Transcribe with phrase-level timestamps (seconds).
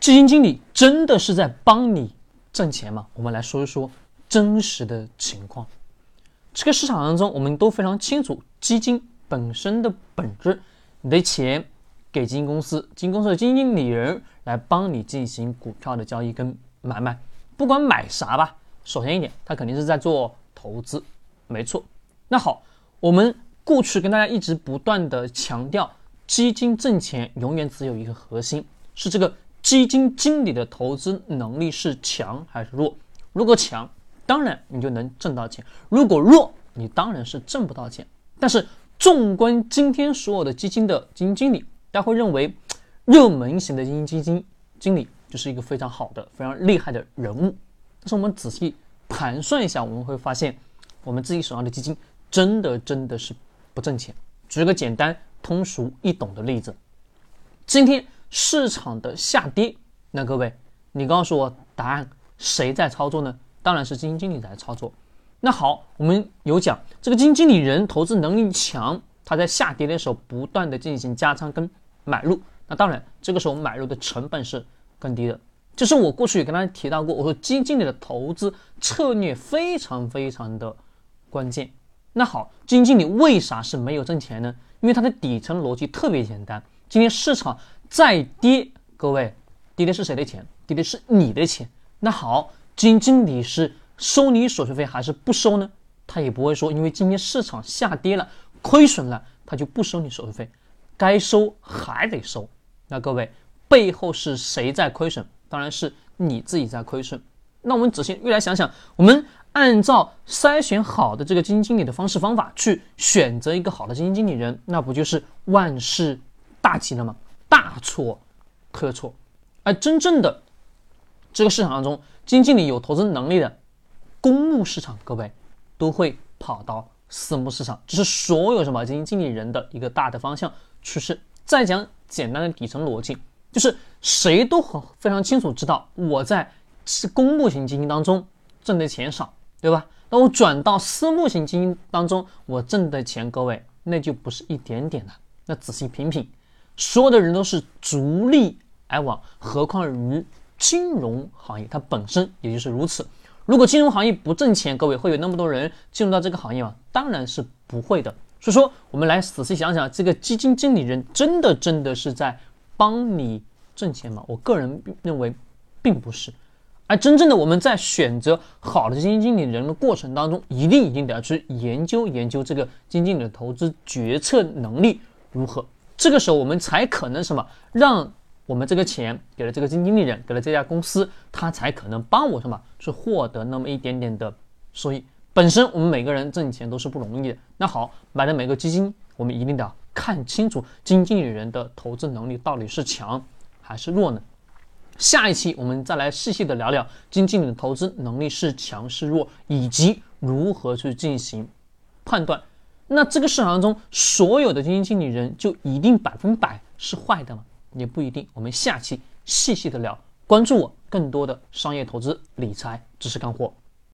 [0.00, 2.14] 基金经理真的是在帮你
[2.52, 2.90] 挣钱。
[2.92, 3.06] 吗？
[3.14, 3.88] 我们来说一说
[4.28, 5.66] 真实的情况。
[6.52, 10.60] 这个市场当中，我们都非常清楚基金本身的本质。
[11.02, 11.20] 你的。
[11.22, 11.64] 钱
[12.10, 13.36] 给基金公司，基金公司的。
[13.36, 17.16] 基金经理人来帮你进行股票的交易跟买卖，
[17.56, 18.56] 不管买啥吧。
[18.84, 21.00] 首先一点，他肯定是在做投资，
[21.46, 21.84] 没错。
[22.26, 22.62] 那好，
[22.98, 23.32] 我们
[23.62, 25.88] 过去跟大家一直不断的强调，
[26.26, 28.64] 基金挣钱永远只有一个核心，
[28.94, 29.32] 是这个。
[29.62, 32.96] 基金经理的投资能力是强还是弱？
[33.32, 33.88] 如果强，
[34.26, 38.06] 当然你就能挣到钱；如果弱，你当然是挣不到钱。
[38.38, 38.66] 但是，
[38.98, 41.60] 纵观今天所有的基金的基金经理，
[41.90, 42.52] 大家会认为，
[43.04, 44.44] 热门型的基金基金
[44.78, 47.54] 经理就是一个非常好的、非常厉害的人物。
[48.00, 48.74] 但是，我们仔细
[49.08, 50.56] 盘算一下，我们会发现，
[51.04, 51.96] 我们自己手上的基金
[52.30, 53.34] 真的真的是
[53.74, 54.14] 不挣钱。
[54.48, 56.74] 举个简单、通俗易懂的例子，
[57.66, 58.04] 今天。
[58.30, 59.74] 市场的下跌，
[60.12, 60.54] 那各位，
[60.92, 62.08] 你告诉我答案，
[62.38, 63.36] 谁在操作呢？
[63.62, 64.92] 当然是基金经理在操作。
[65.40, 71.68] 那好，我们有讲这个基金经理人投资能力强，他在下跌的时候不断的进行加仓跟
[72.04, 74.64] 买入，那当然这个时候买入的成本是
[74.98, 75.38] 更低的。
[75.74, 80.76] 就是我过去也跟大家提到过，我说基金经理的投资策略非常非常的
[81.28, 81.68] 关键。
[82.12, 84.54] 那好，基金经理为啥是没有挣钱呢？
[84.80, 87.58] 因为它的底层逻辑特别简单，今天市场。
[87.90, 89.34] 再跌，各位，
[89.74, 90.46] 跌的是谁的钱？
[90.64, 91.68] 跌的是你的钱。
[91.98, 95.68] 那好，基金经理是收你手续费还是不收呢？
[96.06, 98.28] 他也不会说，因为今天市场下跌了，
[98.62, 100.48] 亏损了，他就不收你手续费，
[100.96, 102.48] 该收还得收。
[102.86, 103.28] 那各位，
[103.66, 105.26] 背后是谁在亏损？
[105.48, 107.20] 当然是你自己在亏损。
[107.62, 116.16] 那我们仔细又来想想，我们按照筛选好的这个基金经理的方式方法去选择一个好的基金经理人，那不就是万事
[116.60, 117.16] 大吉了吗？
[117.50, 118.18] 大错
[118.72, 119.12] 特错，
[119.64, 120.42] 而真正的
[121.32, 123.58] 这个市场当中，基金经理有投资能力的
[124.20, 125.30] 公募市场，各位
[125.76, 130.50] 都会跑到私募市场，这是所有什么基金经理人的一个大的方向
[130.80, 131.20] 趋势。
[131.44, 133.18] 再讲简单的底层逻辑，
[133.50, 136.48] 就是谁都很非常清楚知道，我在
[136.86, 138.24] 是公募型基金当中
[138.62, 139.84] 挣的钱少，对吧？
[140.08, 145.12] 那我转到私募型基金当中，我挣的钱，各位那就不是一点点了。
[145.46, 146.30] 那仔细品品。
[146.80, 148.58] 所有的人都是逐利
[148.88, 150.24] 而往，何况于
[150.58, 153.06] 金融行业，它本身也就是如此。
[153.44, 156.74] 如果金融行业不挣钱，各位会有那么多人进入到这个行业吗？
[156.90, 158.12] 当然是不会的。
[158.40, 162.38] 所以说，我们来仔细想想，这个基金经理人真的真的是在
[162.78, 163.42] 帮你
[163.76, 164.24] 挣钱吗？
[164.26, 165.34] 我个人认为，
[165.82, 166.32] 并不是。
[166.86, 175.62] 而真正的我们在选择好的基金经理人的过程当中，一定一定得要去研究研究这个基金经理的投资决策能力如何。
[176.00, 178.10] 这个时候，我们才可能什么，让
[178.46, 184.34] 我们这个钱给了这个基金经理人，给了这家公司，他才可能帮我什么，去获得那么一点点的
[184.72, 185.04] 收益。
[185.34, 187.36] 本身我们每个人挣钱都是不容易的。
[187.58, 193.22] 那好，买的每个基金，我们一定得看清楚基金经理人的投资能力到底是强
[193.60, 194.22] 还是弱呢？
[194.96, 201.46] 下一期我们再来细细的聊聊基金经理的投资能力是强是弱，以及如何去进行
[202.06, 202.40] 判断。
[202.92, 207.44] 那这个市场中所有的基金经理人就一定百分百是坏的吗？
[207.74, 208.26] 也不一定。
[208.34, 209.96] 我们下期细细的聊，
[210.26, 213.52] 关注我更多的商业投资理财知识干货。